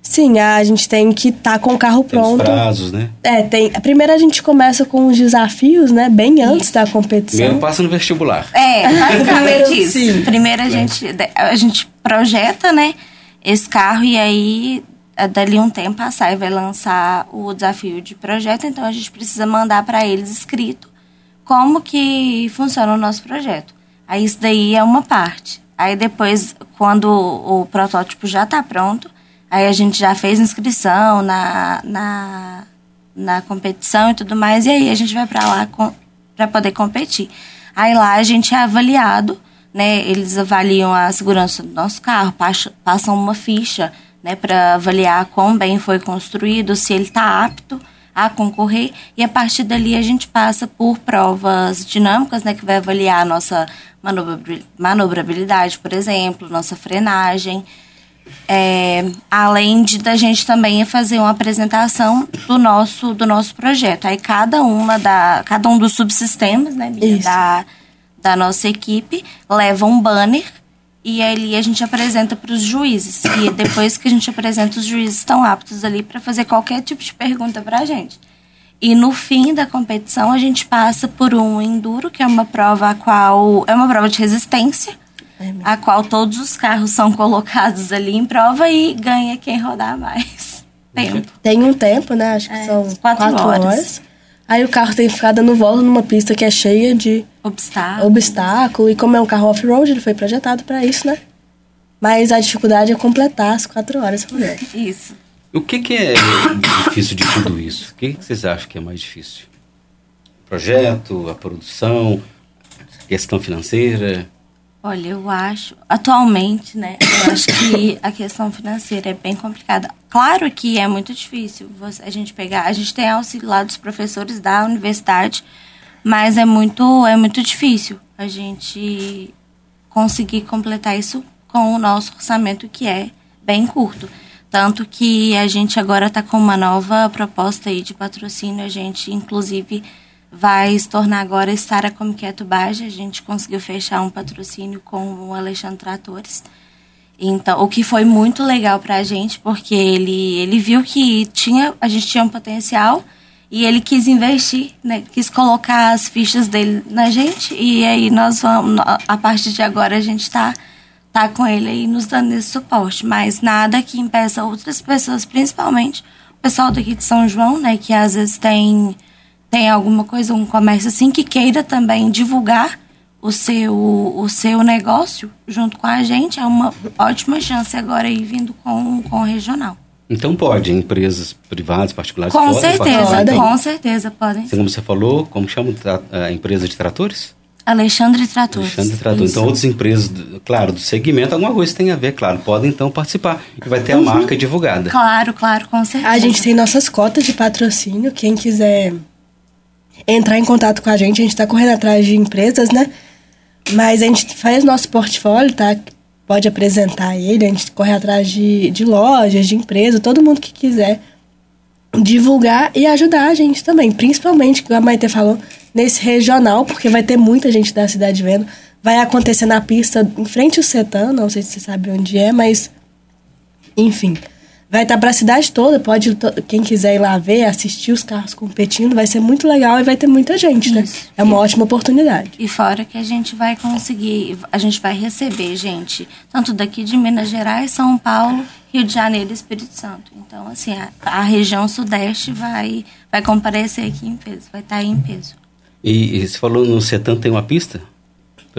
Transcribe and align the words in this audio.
Sim, 0.07 0.39
a 0.39 0.63
gente 0.63 0.87
tem 0.87 1.11
que 1.11 1.29
estar 1.29 1.59
com 1.59 1.73
o 1.73 1.77
carro 1.77 2.03
Tem 2.03 2.17
os 2.19 2.25
pronto. 2.25 2.43
prazos, 2.43 2.91
né? 2.93 3.09
É, 3.21 3.43
tem. 3.43 3.69
Primeiro 3.71 4.13
a 4.13 4.17
gente 4.17 4.41
começa 4.41 4.85
com 4.85 5.07
os 5.07 5.17
desafios, 5.17 5.91
né? 5.91 6.09
Bem 6.09 6.41
antes 6.41 6.71
da 6.71 6.87
competição. 6.87 7.37
Primeiro 7.39 7.59
passa 7.59 7.83
no 7.83 7.89
vestibular. 7.89 8.47
É, 8.53 8.87
basicamente 8.87 9.73
isso. 9.83 9.99
Sim. 9.99 10.21
Primeiro 10.23 10.61
a 10.63 10.69
gente, 10.69 11.05
a 11.35 11.55
gente 11.55 11.87
projeta, 12.01 12.71
né, 12.71 12.93
esse 13.43 13.67
carro 13.67 14.03
e 14.03 14.17
aí 14.17 14.83
eh, 15.17 15.27
dali 15.27 15.59
um 15.59 15.69
tempo 15.69 16.01
a 16.01 16.09
SAI 16.09 16.37
vai 16.37 16.49
lançar 16.49 17.27
o 17.31 17.53
desafio 17.53 18.01
de 18.01 18.15
projeto, 18.15 18.65
então 18.65 18.85
a 18.85 18.91
gente 18.93 19.11
precisa 19.11 19.45
mandar 19.45 19.83
para 19.85 20.05
eles 20.07 20.31
escrito 20.31 20.89
como 21.43 21.81
que 21.81 22.49
funciona 22.55 22.93
o 22.93 22.97
nosso 22.97 23.23
projeto. 23.23 23.75
Aí 24.07 24.23
isso 24.23 24.37
daí 24.39 24.73
é 24.73 24.81
uma 24.81 25.01
parte. 25.01 25.61
Aí 25.77 25.95
depois, 25.95 26.55
quando 26.77 27.05
o 27.09 27.67
protótipo 27.69 28.25
já 28.25 28.43
está 28.43 28.63
pronto, 28.63 29.09
aí 29.49 29.67
a 29.67 29.71
gente 29.71 29.97
já 29.97 30.13
fez 30.15 30.39
inscrição 30.39 31.21
na, 31.21 31.81
na, 31.83 32.63
na 33.15 33.41
competição 33.41 34.11
e 34.11 34.13
tudo 34.13 34.35
mais, 34.35 34.65
e 34.65 34.69
aí 34.69 34.89
a 34.89 34.95
gente 34.95 35.13
vai 35.13 35.25
para 35.27 35.45
lá 35.45 35.67
para 36.35 36.47
poder 36.47 36.71
competir. 36.71 37.29
Aí 37.75 37.93
lá 37.93 38.13
a 38.13 38.23
gente 38.23 38.53
é 38.53 38.57
avaliado, 38.57 39.39
né? 39.73 39.99
Eles 40.07 40.37
avaliam 40.37 40.93
a 40.93 41.11
segurança 41.11 41.61
do 41.63 41.73
nosso 41.73 42.01
carro, 42.01 42.31
passa- 42.31 42.73
passam 42.83 43.15
uma 43.15 43.33
ficha, 43.35 43.91
né, 44.23 44.35
para 44.35 44.73
avaliar 44.75 45.25
quão 45.27 45.55
bem 45.57 45.77
foi 45.79 45.99
construído, 45.99 46.75
se 46.75 46.91
ele 46.93 47.03
está 47.03 47.45
apto 47.45 47.79
a 48.13 48.29
concorrer 48.29 48.91
e 49.15 49.23
a 49.23 49.27
partir 49.29 49.63
dali 49.63 49.95
a 49.95 50.01
gente 50.01 50.27
passa 50.27 50.65
por 50.67 50.97
provas 50.97 51.85
dinâmicas, 51.85 52.43
né, 52.43 52.55
que 52.55 52.65
vai 52.65 52.77
avaliar 52.77 53.21
a 53.21 53.25
nossa 53.25 53.67
manobra- 54.01 54.59
manobrabilidade, 54.77 55.77
por 55.77 55.93
exemplo, 55.93 56.49
nossa 56.49 56.75
frenagem. 56.75 57.63
É, 58.47 59.05
além 59.29 59.83
de 59.83 59.97
da 59.97 60.15
gente 60.15 60.45
também 60.45 60.83
fazer 60.85 61.19
uma 61.19 61.31
apresentação 61.31 62.27
do 62.47 62.57
nosso 62.57 63.13
do 63.13 63.25
nosso 63.25 63.53
projeto. 63.55 64.05
Aí 64.05 64.17
cada 64.17 64.61
uma 64.63 64.97
da 64.97 65.41
cada 65.45 65.67
um 65.67 65.77
dos 65.77 65.93
subsistemas, 65.93 66.75
né, 66.75 66.89
Bia, 66.89 67.19
da 67.19 67.65
da 68.21 68.35
nossa 68.35 68.67
equipe 68.67 69.23
leva 69.49 69.85
um 69.85 70.01
banner 70.01 70.43
e 71.03 71.21
ali 71.21 71.55
a 71.55 71.61
gente 71.61 71.81
apresenta 71.83 72.35
para 72.35 72.51
os 72.51 72.61
juízes. 72.61 73.23
E 73.23 73.49
depois 73.51 73.97
que 73.97 74.07
a 74.07 74.11
gente 74.11 74.29
apresenta, 74.29 74.79
os 74.79 74.85
juízes 74.85 75.19
estão 75.19 75.43
aptos 75.43 75.85
ali 75.85 76.03
para 76.03 76.19
fazer 76.19 76.43
qualquer 76.43 76.81
tipo 76.81 77.01
de 77.01 77.13
pergunta 77.13 77.61
para 77.61 77.79
a 77.79 77.85
gente. 77.85 78.19
E 78.81 78.93
no 78.93 79.11
fim 79.11 79.53
da 79.53 79.65
competição 79.65 80.31
a 80.31 80.37
gente 80.37 80.65
passa 80.65 81.07
por 81.07 81.33
um 81.33 81.61
enduro, 81.61 82.11
que 82.11 82.21
é 82.21 82.27
uma 82.27 82.45
prova 82.45 82.89
a 82.89 82.95
qual 82.95 83.63
é 83.67 83.73
uma 83.73 83.87
prova 83.87 84.09
de 84.09 84.19
resistência, 84.19 84.99
A 85.63 85.77
qual 85.77 86.03
todos 86.03 86.37
os 86.39 86.55
carros 86.57 86.91
são 86.91 87.11
colocados 87.11 87.91
ali 87.91 88.15
em 88.15 88.25
prova 88.25 88.69
e 88.69 88.93
ganha 88.93 89.37
quem 89.37 89.59
rodar 89.61 89.97
mais 89.97 90.65
tempo. 90.95 91.27
Tem 91.43 91.63
um 91.63 91.73
tempo, 91.73 92.13
né? 92.15 92.33
Acho 92.35 92.49
que 92.49 92.55
É, 92.55 92.65
são 92.65 92.83
quatro 92.95 93.23
quatro, 93.25 93.45
horas. 93.47 93.65
horas. 93.65 94.01
Aí 94.47 94.63
o 94.63 94.69
carro 94.69 94.95
tem 94.95 95.07
que 95.07 95.13
ficar 95.13 95.33
dando 95.33 95.53
volta 95.55 95.81
numa 95.81 96.01
pista 96.01 96.33
que 96.33 96.43
é 96.45 96.49
cheia 96.49 96.95
de 96.95 97.25
Obstáculo. 97.43 98.07
obstáculo. 98.07 98.89
E 98.89 98.95
como 98.95 99.15
é 99.17 99.21
um 99.21 99.25
carro 99.25 99.47
off-road, 99.47 99.91
ele 99.91 99.99
foi 99.99 100.13
projetado 100.13 100.63
para 100.63 100.83
isso, 100.85 101.05
né? 101.05 101.17
Mas 101.99 102.31
a 102.31 102.39
dificuldade 102.39 102.91
é 102.91 102.95
completar 102.95 103.55
as 103.55 103.65
quatro 103.65 103.99
horas 103.99 104.23
por 104.25 104.37
dia. 104.37 104.55
Isso. 104.73 105.13
O 105.53 105.61
que, 105.61 105.79
que 105.79 105.95
é 105.97 106.13
difícil 106.85 107.15
de 107.15 107.23
tudo 107.33 107.59
isso? 107.59 107.91
O 107.91 107.95
que, 107.95 108.13
que 108.13 108.23
vocês 108.23 108.45
acham 108.45 108.67
que 108.69 108.77
é 108.77 108.81
mais 108.81 108.99
difícil? 109.01 109.45
O 110.45 110.49
projeto, 110.49 111.29
a 111.29 111.35
produção, 111.35 112.21
a 113.03 113.07
questão 113.07 113.39
financeira? 113.39 114.27
Olha, 114.81 115.09
eu 115.09 115.29
acho, 115.29 115.75
atualmente, 115.89 116.77
né, 116.77 116.97
eu 117.01 117.33
acho 117.33 117.47
que 117.47 117.99
a 118.01 118.11
questão 118.11 118.51
financeira 118.51 119.09
é 119.09 119.13
bem 119.13 119.35
complicada. 119.35 119.89
Claro 120.07 120.49
que 120.51 120.77
é 120.77 120.87
muito 120.87 121.13
difícil 121.13 121.69
a 122.01 122.09
gente 122.09 122.33
pegar, 122.33 122.63
a 122.63 122.71
gente 122.71 122.93
tem 122.93 123.09
auxílio 123.09 123.49
lá 123.49 123.63
dos 123.63 123.75
professores 123.75 124.39
da 124.39 124.63
universidade, 124.63 125.43
mas 126.03 126.37
é 126.37 126.45
muito, 126.45 127.05
é 127.05 127.17
muito 127.17 127.41
difícil 127.41 127.99
a 128.17 128.27
gente 128.27 129.33
conseguir 129.89 130.41
completar 130.41 130.97
isso 130.97 131.23
com 131.47 131.73
o 131.73 131.79
nosso 131.79 132.13
orçamento 132.13 132.69
que 132.69 132.87
é 132.87 133.09
bem 133.41 133.65
curto. 133.65 134.07
Tanto 134.49 134.85
que 134.85 135.35
a 135.35 135.47
gente 135.47 135.79
agora 135.79 136.07
está 136.07 136.23
com 136.23 136.37
uma 136.37 136.55
nova 136.55 137.09
proposta 137.09 137.69
aí 137.69 137.81
de 137.81 137.93
patrocínio, 137.93 138.63
a 138.63 138.69
gente 138.69 139.11
inclusive 139.11 139.83
vai 140.31 140.77
se 140.77 140.87
tornar 140.87 141.21
agora 141.21 141.51
Estara 141.51 141.91
Como 141.91 142.13
Quieto 142.13 142.43
Baja. 142.43 142.85
A 142.85 142.89
gente 142.89 143.21
conseguiu 143.23 143.59
fechar 143.59 144.01
um 144.01 144.09
patrocínio 144.09 144.81
com 144.83 145.29
o 145.29 145.33
Alexandre 145.33 145.77
Tratores. 145.77 146.43
Então, 147.19 147.63
o 147.63 147.67
que 147.67 147.83
foi 147.83 148.05
muito 148.05 148.43
legal 148.43 148.79
pra 148.79 149.03
gente, 149.03 149.39
porque 149.39 149.73
ele, 149.73 150.35
ele 150.35 150.59
viu 150.59 150.83
que 150.83 151.25
tinha, 151.27 151.73
a 151.81 151.87
gente 151.87 152.05
tinha 152.05 152.23
um 152.23 152.29
potencial 152.29 153.03
e 153.49 153.65
ele 153.65 153.81
quis 153.81 154.07
investir, 154.07 154.73
né? 154.83 155.03
Quis 155.11 155.29
colocar 155.29 155.93
as 155.93 156.07
fichas 156.07 156.47
dele 156.47 156.83
na 156.89 157.09
gente 157.09 157.55
e 157.55 157.83
aí 157.85 158.09
nós 158.11 158.41
vamos, 158.41 158.79
a 159.07 159.17
partir 159.17 159.51
de 159.51 159.61
agora 159.63 159.97
a 159.97 160.01
gente 160.01 160.29
tá, 160.29 160.53
tá 161.11 161.27
com 161.29 161.47
ele 161.47 161.69
aí 161.69 161.87
nos 161.87 162.05
dando 162.05 162.33
esse 162.33 162.49
suporte. 162.51 163.05
Mas 163.05 163.41
nada 163.41 163.81
que 163.81 163.99
impeça 163.99 164.43
outras 164.43 164.79
pessoas, 164.79 165.25
principalmente 165.25 166.03
o 166.31 166.41
pessoal 166.41 166.71
daqui 166.71 166.93
de 166.93 167.03
São 167.03 167.27
João, 167.27 167.59
né? 167.59 167.77
Que 167.77 167.93
às 167.93 168.13
vezes 168.13 168.37
tem, 168.37 168.95
tem 169.49 169.69
alguma 169.69 170.03
coisa, 170.03 170.33
um 170.33 170.45
comércio 170.45 170.89
assim, 170.89 171.11
que 171.11 171.23
queira 171.23 171.63
também 171.63 172.09
divulgar 172.11 172.79
o 173.21 173.31
seu, 173.31 173.73
o 173.73 174.27
seu 174.29 174.61
negócio 174.63 175.29
junto 175.47 175.77
com 175.77 175.87
a 175.87 176.03
gente, 176.03 176.39
é 176.39 176.45
uma 176.45 176.73
ótima 176.99 177.41
chance 177.41 177.75
agora 177.75 178.07
aí 178.07 178.23
vindo 178.23 178.53
com, 178.63 179.01
com 179.03 179.21
o 179.21 179.23
regional. 179.23 179.75
Então 180.09 180.35
pode, 180.35 180.71
empresas 180.71 181.33
privadas, 181.49 181.91
particulares 181.91 182.31
Com 182.33 182.53
podem 182.53 182.61
certeza, 182.61 183.07
participar. 183.09 183.35
Com 183.49 183.57
certeza 183.57 184.11
podem. 184.11 184.43
Assim 184.43 184.55
como 184.57 184.69
você 184.69 184.81
falou, 184.81 185.25
como 185.25 185.49
chama 185.49 185.73
a 186.11 186.31
empresa 186.31 186.67
de 186.67 186.77
tratores? 186.77 187.35
Alexandre 187.65 188.25
Tratores. 188.25 188.69
Alexandre 188.77 188.97
Trator. 188.97 189.23
Isso. 189.23 189.31
Então, 189.33 189.43
outras 189.43 189.65
empresas, 189.65 190.07
do- 190.07 190.39
claro, 190.39 190.71
do 190.71 190.79
segmento, 190.79 191.33
alguma 191.33 191.53
coisa 191.53 191.75
tem 191.75 191.91
a 191.91 191.97
ver, 191.97 192.13
claro, 192.13 192.39
podem 192.39 192.69
então 192.69 192.89
participar. 192.89 193.41
E 193.61 193.67
vai 193.67 193.81
ter 193.81 193.93
Uhum. 193.95 194.09
a 194.09 194.15
marca 194.15 194.37
divulgada. 194.37 194.89
Claro, 194.89 195.33
claro, 195.33 195.67
com 195.67 195.83
certeza. 195.83 196.13
A 196.13 196.17
gente 196.17 196.41
tem 196.41 196.53
nossas 196.53 196.87
cotas 196.87 197.25
de 197.25 197.33
patrocínio. 197.33 198.13
Quem 198.13 198.35
quiser 198.35 198.93
entrar 200.05 200.37
em 200.37 200.45
contato 200.45 200.81
com 200.81 200.89
a 200.89 200.97
gente, 200.97 201.21
a 201.21 201.23
gente 201.23 201.33
está 201.33 201.47
correndo 201.47 201.71
atrás 201.71 202.05
de 202.05 202.15
empresas, 202.15 202.69
né? 202.69 202.89
Mas 203.73 204.01
a 204.01 204.05
gente 204.05 204.35
faz 204.35 204.63
nosso 204.63 204.89
portfólio, 204.89 205.53
tá? 205.53 205.75
Pode 206.25 206.47
apresentar 206.47 207.17
ele, 207.17 207.45
a 207.45 207.49
gente 207.49 207.71
corre 207.71 207.93
atrás 207.93 208.29
de, 208.29 208.69
de 208.71 208.83
lojas, 208.83 209.47
de 209.47 209.55
empresas, 209.55 209.99
todo 209.99 210.21
mundo 210.21 210.41
que 210.41 210.51
quiser 210.51 210.99
divulgar 212.01 212.71
e 212.75 212.85
ajudar 212.85 213.29
a 213.29 213.33
gente 213.33 213.63
também. 213.63 213.91
Principalmente, 213.91 214.63
como 214.63 214.77
a 214.77 214.81
Maite 214.81 215.07
falou, 215.09 215.37
nesse 215.73 216.01
regional, 216.03 216.65
porque 216.65 216.89
vai 216.89 217.03
ter 217.03 217.17
muita 217.17 217.51
gente 217.51 217.73
da 217.73 217.87
cidade 217.87 218.21
vendo. 218.23 218.45
Vai 218.81 218.97
acontecer 218.99 219.45
na 219.45 219.61
pista 219.61 220.09
em 220.17 220.25
frente 220.25 220.59
ao 220.59 220.63
Setan, 220.63 221.13
não 221.13 221.29
sei 221.29 221.41
se 221.41 221.53
você 221.53 221.59
sabe 221.59 221.89
onde 221.89 222.17
é, 222.17 222.31
mas 222.31 222.71
enfim, 223.75 224.17
vai 224.69 224.83
estar 224.83 224.97
para 224.97 225.09
a 225.09 225.13
cidade 225.13 225.51
toda. 225.51 225.79
Pode 225.79 226.15
to- 226.15 226.41
quem 226.43 226.61
quiser 226.61 226.95
ir 226.95 226.99
lá 226.99 227.17
ver, 227.17 227.45
assistir 227.45 227.91
os 227.91 228.03
carros 228.03 228.33
competindo, 228.33 228.93
vai 228.95 229.07
ser 229.07 229.19
muito 229.19 229.47
legal 229.47 229.79
e 229.79 229.83
vai 229.83 229.95
ter 229.95 230.07
muita 230.07 230.37
gente, 230.37 230.71
né? 230.71 230.81
Isso. 230.81 231.09
É 231.15 231.23
uma 231.23 231.37
ótima 231.37 231.63
oportunidade. 231.63 232.31
E 232.37 232.47
fora 232.47 232.83
que 232.85 232.97
a 232.97 233.03
gente 233.03 233.35
vai 233.35 233.55
conseguir, 233.55 234.37
a 234.51 234.57
gente 234.57 234.79
vai 234.81 234.97
receber 234.97 235.55
gente, 235.55 236.07
tanto 236.31 236.53
daqui 236.53 236.83
de 236.83 236.97
Minas 236.97 237.29
Gerais, 237.29 237.71
São 237.71 237.97
Paulo, 237.97 238.45
Rio 238.73 238.83
de 238.83 238.93
Janeiro 238.93 239.29
e 239.29 239.33
Espírito 239.33 239.73
Santo. 239.73 240.11
Então, 240.15 240.47
assim, 240.47 240.73
a, 240.73 240.89
a 241.01 241.21
região 241.21 241.67
sudeste 241.67 242.31
vai, 242.31 242.83
vai 243.11 243.21
comparecer 243.21 243.85
aqui 243.85 244.07
em 244.07 244.17
peso, 244.17 244.47
vai 244.51 244.61
estar 244.61 244.77
aí 244.77 244.87
em 244.87 244.99
peso. 244.99 245.35
E, 245.83 246.17
e 246.17 246.27
você 246.27 246.37
falou 246.37 246.65
no 246.65 246.81
Setan 246.81 247.15
tem 247.15 247.31
uma 247.31 247.43
pista? 247.43 247.81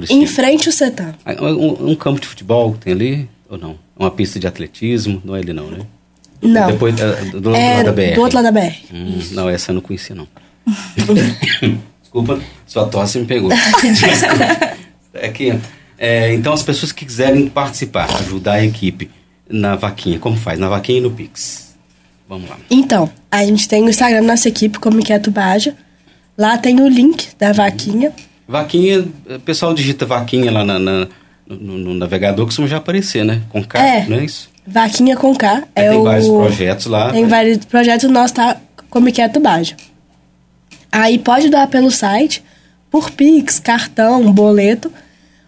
Em 0.08 0.26
frente 0.26 0.68
o 0.68 0.72
CETAM. 0.72 1.12
Um, 1.40 1.90
um, 1.90 1.94
campo 1.96 2.20
de 2.20 2.26
futebol 2.28 2.76
tem 2.78 2.92
ali, 2.92 3.28
ou 3.50 3.58
não? 3.58 3.76
Uma 3.96 4.10
pista 4.12 4.38
de 4.38 4.46
atletismo, 4.46 5.20
não 5.24 5.34
é 5.34 5.40
ali 5.40 5.52
não, 5.52 5.68
né? 5.68 5.80
Não. 6.40 6.66
Depois, 6.68 6.94
uh, 6.94 7.40
do 7.40 7.50
outro 7.50 7.56
é, 7.56 7.76
lado 7.76 7.84
da 7.86 7.92
BR. 7.92 8.14
Do 8.14 8.20
outro 8.20 8.42
lado 8.42 8.52
da 8.52 8.60
BR. 8.60 8.74
Hum, 8.92 9.20
não, 9.32 9.48
essa 9.48 9.70
eu 9.70 9.74
não 9.74 9.82
conhecia, 9.82 10.14
não. 10.14 10.28
Desculpa, 12.02 12.40
sua 12.66 12.86
tosse 12.86 13.18
me 13.18 13.26
pegou. 13.26 13.50
é 15.12 15.28
que, 15.28 15.58
é, 15.98 16.32
então, 16.32 16.52
as 16.52 16.62
pessoas 16.62 16.92
que 16.92 17.04
quiserem 17.04 17.48
participar, 17.48 18.08
ajudar 18.20 18.54
a 18.54 18.64
equipe 18.64 19.10
na 19.48 19.74
vaquinha, 19.76 20.18
como 20.18 20.36
faz? 20.36 20.58
Na 20.58 20.68
vaquinha 20.68 20.98
e 20.98 21.00
no 21.00 21.10
Pix. 21.10 21.74
Vamos 22.28 22.48
lá. 22.48 22.58
Então, 22.70 23.10
a 23.30 23.44
gente 23.44 23.66
tem 23.68 23.82
o 23.82 23.88
Instagram 23.88 24.20
da 24.20 24.28
nossa 24.28 24.48
equipe, 24.48 24.78
como 24.78 25.02
que 25.02 25.12
é 25.12 25.18
Tubaja. 25.18 25.74
Lá 26.36 26.56
tem 26.56 26.80
o 26.80 26.88
link 26.88 27.28
da 27.38 27.52
vaquinha. 27.52 28.12
Vaquinha, 28.46 29.06
o 29.28 29.40
pessoal 29.40 29.74
digita 29.74 30.06
vaquinha 30.06 30.52
lá 30.52 30.64
na, 30.64 30.78
na 30.78 31.08
no, 31.48 31.78
no, 31.78 31.94
navegador 31.94 32.44
que 32.44 32.50
costuma 32.50 32.68
já 32.68 32.76
aparecer, 32.76 33.24
né? 33.24 33.42
Com 33.48 33.64
K, 33.64 33.78
é, 33.78 34.06
não 34.06 34.18
é 34.18 34.24
isso? 34.24 34.50
Vaquinha 34.68 35.16
com 35.16 35.34
K. 35.34 35.64
É 35.74 35.88
tem 35.88 35.98
o, 35.98 36.04
vários 36.04 36.28
projetos 36.28 36.86
lá. 36.86 37.10
Tem 37.10 37.22
né? 37.22 37.28
vários 37.28 37.64
projetos, 37.64 38.08
o 38.08 38.12
nosso 38.12 38.34
tá 38.34 38.56
como 38.90 39.10
que 39.10 39.20
é 39.20 39.28
Tubaja. 39.28 39.74
Aí 40.92 41.18
pode 41.18 41.48
doar 41.48 41.68
pelo 41.68 41.90
site, 41.90 42.42
por 42.90 43.10
Pix, 43.10 43.58
cartão, 43.58 44.30
boleto, 44.32 44.92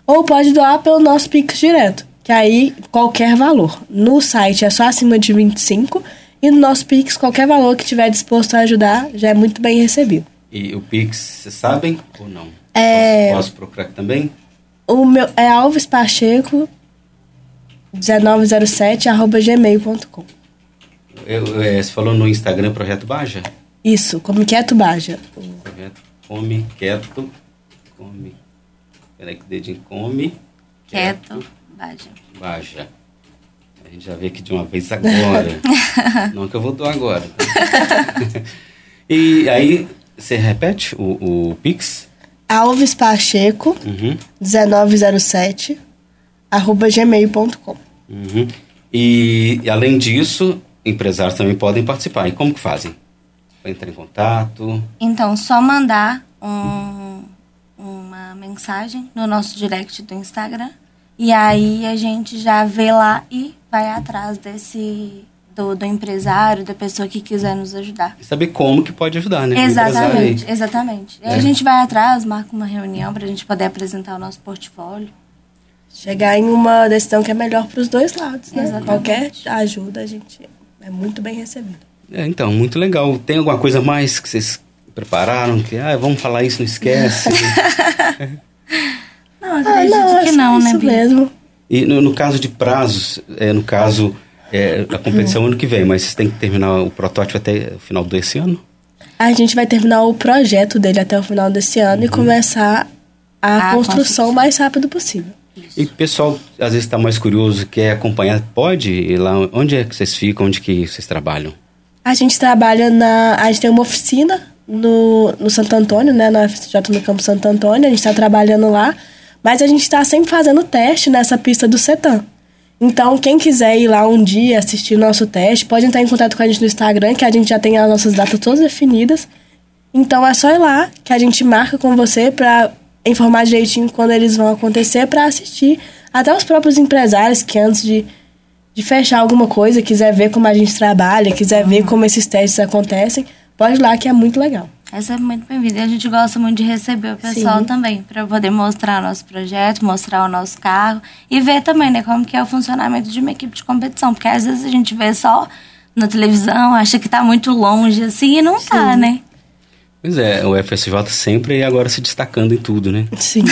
ou 0.06 0.24
pode 0.24 0.52
doar 0.52 0.78
pelo 0.80 0.98
nosso 0.98 1.28
Pix 1.28 1.58
direto, 1.58 2.06
que 2.22 2.32
aí 2.32 2.74
qualquer 2.90 3.36
valor. 3.36 3.82
No 3.88 4.20
site 4.20 4.64
é 4.64 4.70
só 4.70 4.84
acima 4.84 5.18
de 5.18 5.32
25 5.32 6.02
e 6.42 6.50
no 6.50 6.58
nosso 6.58 6.86
Pix, 6.86 7.16
qualquer 7.16 7.46
valor 7.46 7.76
que 7.76 7.84
tiver 7.84 8.08
disposto 8.10 8.54
a 8.54 8.60
ajudar 8.60 9.08
já 9.14 9.28
é 9.28 9.34
muito 9.34 9.60
bem 9.60 9.80
recebido. 9.80 10.26
E 10.50 10.74
o 10.74 10.80
Pix, 10.80 11.16
vocês 11.16 11.54
sabem 11.54 11.98
ou 12.18 12.28
não? 12.28 12.48
É... 12.74 13.28
Posso, 13.28 13.36
posso 13.36 13.52
procurar 13.52 13.82
aqui 13.84 13.92
também? 13.92 14.30
O 14.86 15.04
meu 15.04 15.28
é 15.36 15.48
Alves 15.48 15.86
Pacheco 15.86 16.68
1907 17.92 19.08
arroba 19.08 19.40
gmail.com. 19.40 20.24
Você 21.26 21.92
falou 21.92 22.14
no 22.14 22.26
Instagram 22.28 22.72
Projeto 22.72 23.06
Baja? 23.06 23.42
Isso, 23.84 24.20
Come 24.20 24.44
Quieto 24.44 24.74
Baja. 24.74 25.18
Projeto 25.62 26.00
Come 26.26 26.66
Quieto. 26.78 27.30
Come. 27.96 28.34
Peraí 29.18 29.34
que 29.36 29.42
o 29.42 29.46
dedinho 29.46 29.80
come. 29.88 30.34
Quieto, 30.86 31.44
Baja. 31.76 32.10
Baja. 32.38 32.88
A 33.84 33.88
gente 33.92 34.04
já 34.06 34.14
vê 34.14 34.28
aqui 34.28 34.40
de 34.40 34.52
uma 34.52 34.64
vez 34.64 34.90
agora. 34.92 35.60
Não 36.32 36.48
que 36.48 36.54
eu 36.54 36.60
vou 36.60 36.72
doar 36.72 36.94
agora. 36.94 37.20
Tá? 37.22 38.42
e 39.10 39.48
aí, 39.48 39.88
você 40.16 40.36
repete 40.36 40.94
o, 40.96 41.50
o 41.50 41.54
Pix? 41.56 42.08
Alves 42.48 42.94
Pacheco, 42.94 43.76
Uhum. 43.84 44.16
1907, 44.40 45.78
arroba 46.50 46.88
gmail.com. 46.88 47.76
Uhum. 48.08 48.48
E, 48.92 49.60
e 49.62 49.70
além 49.70 49.98
disso, 49.98 50.60
empresários 50.84 51.36
também 51.36 51.54
podem 51.54 51.84
participar. 51.84 52.28
E 52.28 52.32
como 52.32 52.52
que 52.52 52.60
fazem? 52.60 52.94
Para 53.62 53.70
entrar 53.70 53.88
em 53.88 53.92
contato? 53.92 54.82
Então, 54.98 55.36
só 55.36 55.60
mandar 55.60 56.24
um, 56.42 57.22
uma 57.78 58.34
mensagem 58.34 59.10
no 59.14 59.26
nosso 59.26 59.56
direct 59.56 60.02
do 60.02 60.14
Instagram. 60.14 60.70
E 61.18 61.30
aí 61.32 61.84
a 61.86 61.94
gente 61.96 62.38
já 62.38 62.64
vê 62.64 62.90
lá 62.90 63.24
e 63.30 63.54
vai 63.70 63.88
atrás 63.90 64.38
desse 64.38 65.24
do, 65.54 65.76
do 65.76 65.84
empresário, 65.84 66.64
da 66.64 66.74
pessoa 66.74 67.06
que 67.06 67.20
quiser 67.20 67.54
nos 67.54 67.74
ajudar. 67.74 68.16
E 68.18 68.24
saber 68.24 68.48
como 68.48 68.82
que 68.82 68.92
pode 68.92 69.18
ajudar, 69.18 69.46
né? 69.46 69.62
Exatamente, 69.62 70.46
aí. 70.46 70.50
exatamente. 70.50 71.20
E 71.22 71.26
aí 71.26 71.34
É. 71.34 71.36
a 71.36 71.40
gente 71.40 71.62
vai 71.62 71.82
atrás, 71.82 72.24
marca 72.24 72.48
uma 72.56 72.64
reunião 72.64 73.12
para 73.12 73.24
a 73.24 73.28
gente 73.28 73.44
poder 73.44 73.64
apresentar 73.66 74.16
o 74.16 74.18
nosso 74.18 74.38
portfólio. 74.40 75.10
Chegar 75.92 76.38
em 76.38 76.44
uma 76.44 76.88
decisão 76.88 77.22
que 77.22 77.30
é 77.30 77.34
melhor 77.34 77.66
para 77.66 77.80
os 77.80 77.88
dois 77.88 78.14
lados, 78.14 78.52
né? 78.52 78.62
Exatamente. 78.62 78.86
Qualquer 78.86 79.30
ajuda 79.46 80.00
a 80.00 80.06
gente 80.06 80.40
é 80.80 80.90
muito 80.90 81.20
bem 81.20 81.34
recebido. 81.34 81.78
É, 82.12 82.26
então, 82.26 82.52
muito 82.52 82.78
legal. 82.78 83.18
Tem 83.18 83.38
alguma 83.38 83.58
coisa 83.58 83.80
mais 83.80 84.18
que 84.18 84.28
vocês 84.28 84.60
prepararam? 84.94 85.62
Que, 85.62 85.76
ah, 85.76 85.96
vamos 85.96 86.20
falar 86.20 86.42
isso, 86.42 86.58
não 86.60 86.66
esquece. 86.66 87.28
Não, 89.40 89.56
acredito 89.56 89.92
que 89.92 90.28
acho 90.28 90.36
não, 90.36 90.58
né, 90.58 90.70
isso 90.70 90.78
Bia? 90.78 90.90
mesmo. 90.92 91.30
e 91.68 91.84
no, 91.86 92.00
no 92.00 92.14
caso 92.14 92.38
de 92.38 92.48
prazos, 92.48 93.18
é, 93.36 93.52
no 93.52 93.62
caso, 93.62 94.14
é, 94.52 94.84
a 94.92 94.98
competição 94.98 95.46
ano 95.46 95.56
que 95.56 95.66
vem, 95.66 95.84
mas 95.84 96.02
vocês 96.02 96.14
têm 96.14 96.30
que 96.30 96.38
terminar 96.38 96.82
o 96.82 96.90
protótipo 96.90 97.38
até 97.38 97.72
o 97.74 97.78
final 97.78 98.04
desse 98.04 98.38
ano? 98.38 98.60
A 99.18 99.32
gente 99.32 99.54
vai 99.54 99.66
terminar 99.66 100.02
o 100.04 100.14
projeto 100.14 100.78
dele 100.78 101.00
até 101.00 101.18
o 101.18 101.22
final 101.22 101.50
desse 101.50 101.80
ano 101.80 102.04
e 102.04 102.08
começar 102.08 102.86
a, 103.40 103.70
A 103.70 103.74
construção 103.74 103.94
construção. 103.96 104.30
o 104.30 104.32
mais 104.34 104.56
rápido 104.58 104.88
possível. 104.88 105.32
E 105.76 105.86
pessoal, 105.86 106.38
às 106.58 106.72
vezes, 106.72 106.84
está 106.84 106.96
mais 106.96 107.18
curioso, 107.18 107.66
quer 107.66 107.92
acompanhar, 107.92 108.40
pode 108.54 108.90
ir 108.92 109.18
lá? 109.18 109.34
Onde 109.52 109.76
é 109.76 109.84
que 109.84 109.94
vocês 109.94 110.14
ficam? 110.14 110.46
Onde 110.46 110.60
que 110.60 110.86
vocês 110.86 111.06
trabalham? 111.06 111.52
A 112.04 112.14
gente 112.14 112.38
trabalha 112.38 112.88
na. 112.88 113.36
A 113.36 113.46
gente 113.46 113.60
tem 113.60 113.70
uma 113.70 113.82
oficina 113.82 114.46
no, 114.66 115.32
no 115.38 115.50
Santo 115.50 115.74
Antônio, 115.74 116.14
né? 116.14 116.30
Na 116.30 116.48
FSJ 116.48 116.80
no 116.90 117.00
Campo 117.02 117.22
Santo 117.22 117.46
Antônio. 117.46 117.86
A 117.86 117.90
gente 117.90 117.98
está 117.98 118.14
trabalhando 118.14 118.70
lá. 118.70 118.94
Mas 119.42 119.62
a 119.62 119.66
gente 119.66 119.82
está 119.82 120.04
sempre 120.04 120.28
fazendo 120.30 120.62
teste 120.62 121.08
nessa 121.08 121.36
pista 121.38 121.66
do 121.66 121.78
CETAM. 121.78 122.24
Então, 122.80 123.18
quem 123.18 123.38
quiser 123.38 123.78
ir 123.78 123.88
lá 123.88 124.06
um 124.06 124.22
dia 124.22 124.58
assistir 124.58 124.94
o 124.94 124.98
nosso 124.98 125.26
teste, 125.26 125.66
pode 125.66 125.84
entrar 125.84 126.00
em 126.00 126.08
contato 126.08 126.36
com 126.36 126.42
a 126.42 126.46
gente 126.46 126.60
no 126.60 126.66
Instagram, 126.66 127.14
que 127.14 127.24
a 127.24 127.30
gente 127.30 127.48
já 127.48 127.58
tem 127.58 127.76
as 127.76 127.88
nossas 127.88 128.14
datas 128.14 128.38
todas 128.38 128.60
definidas. 128.60 129.28
Então, 129.92 130.26
é 130.26 130.32
só 130.32 130.50
ir 130.50 130.58
lá 130.58 130.90
que 131.04 131.12
a 131.12 131.18
gente 131.18 131.42
marca 131.44 131.76
com 131.76 131.94
você 131.96 132.30
para 132.30 132.70
informar 133.04 133.44
direitinho 133.44 133.90
quando 133.90 134.10
eles 134.10 134.36
vão 134.36 134.52
acontecer 134.52 135.06
para 135.06 135.24
assistir. 135.24 135.78
Até 136.12 136.34
os 136.34 136.44
próprios 136.44 136.76
empresários 136.76 137.42
que 137.42 137.58
antes 137.58 137.82
de, 137.82 138.04
de 138.74 138.82
fechar 138.82 139.20
alguma 139.20 139.46
coisa, 139.46 139.80
quiser 139.80 140.12
ver 140.12 140.30
como 140.30 140.46
a 140.46 140.54
gente 140.54 140.74
trabalha, 140.74 141.32
quiser 141.32 141.66
ver 141.66 141.84
como 141.84 142.04
esses 142.04 142.26
testes 142.26 142.58
acontecem, 142.60 143.26
pode 143.56 143.76
ir 143.76 143.82
lá 143.82 143.96
que 143.96 144.08
é 144.08 144.12
muito 144.12 144.38
legal. 144.38 144.68
Essa 144.92 145.14
é 145.14 145.16
muito 145.16 145.46
bem-vinda. 145.46 145.78
E 145.78 145.82
a 145.82 145.86
gente 145.86 146.08
gosta 146.08 146.38
muito 146.38 146.56
de 146.56 146.64
receber 146.64 147.14
o 147.14 147.16
pessoal 147.16 147.60
Sim. 147.60 147.64
também, 147.64 148.02
para 148.02 148.26
poder 148.26 148.50
mostrar 148.50 149.00
nosso 149.00 149.24
projeto, 149.24 149.84
mostrar 149.84 150.24
o 150.24 150.28
nosso 150.28 150.60
carro 150.60 151.00
e 151.30 151.40
ver 151.40 151.62
também, 151.62 151.90
né, 151.90 152.02
como 152.02 152.24
que 152.24 152.36
é 152.36 152.42
o 152.42 152.46
funcionamento 152.46 153.08
de 153.08 153.20
uma 153.20 153.30
equipe 153.30 153.54
de 153.54 153.62
competição. 153.62 154.12
Porque 154.12 154.26
às 154.26 154.44
vezes 154.44 154.64
a 154.64 154.68
gente 154.68 154.94
vê 154.96 155.14
só 155.14 155.46
na 155.94 156.08
televisão, 156.08 156.74
acha 156.74 156.98
que 156.98 157.08
tá 157.08 157.22
muito 157.22 157.52
longe, 157.52 158.02
assim, 158.02 158.38
e 158.38 158.42
não 158.42 158.60
tá, 158.60 158.96
né? 158.96 159.20
Pois 160.02 160.16
é, 160.16 160.46
o 160.46 160.56
FSJ 160.62 160.92
sempre 161.08 161.62
agora 161.62 161.88
se 161.88 162.00
destacando 162.00 162.54
em 162.54 162.56
tudo, 162.56 162.90
né? 162.90 163.06
Sim. 163.18 163.44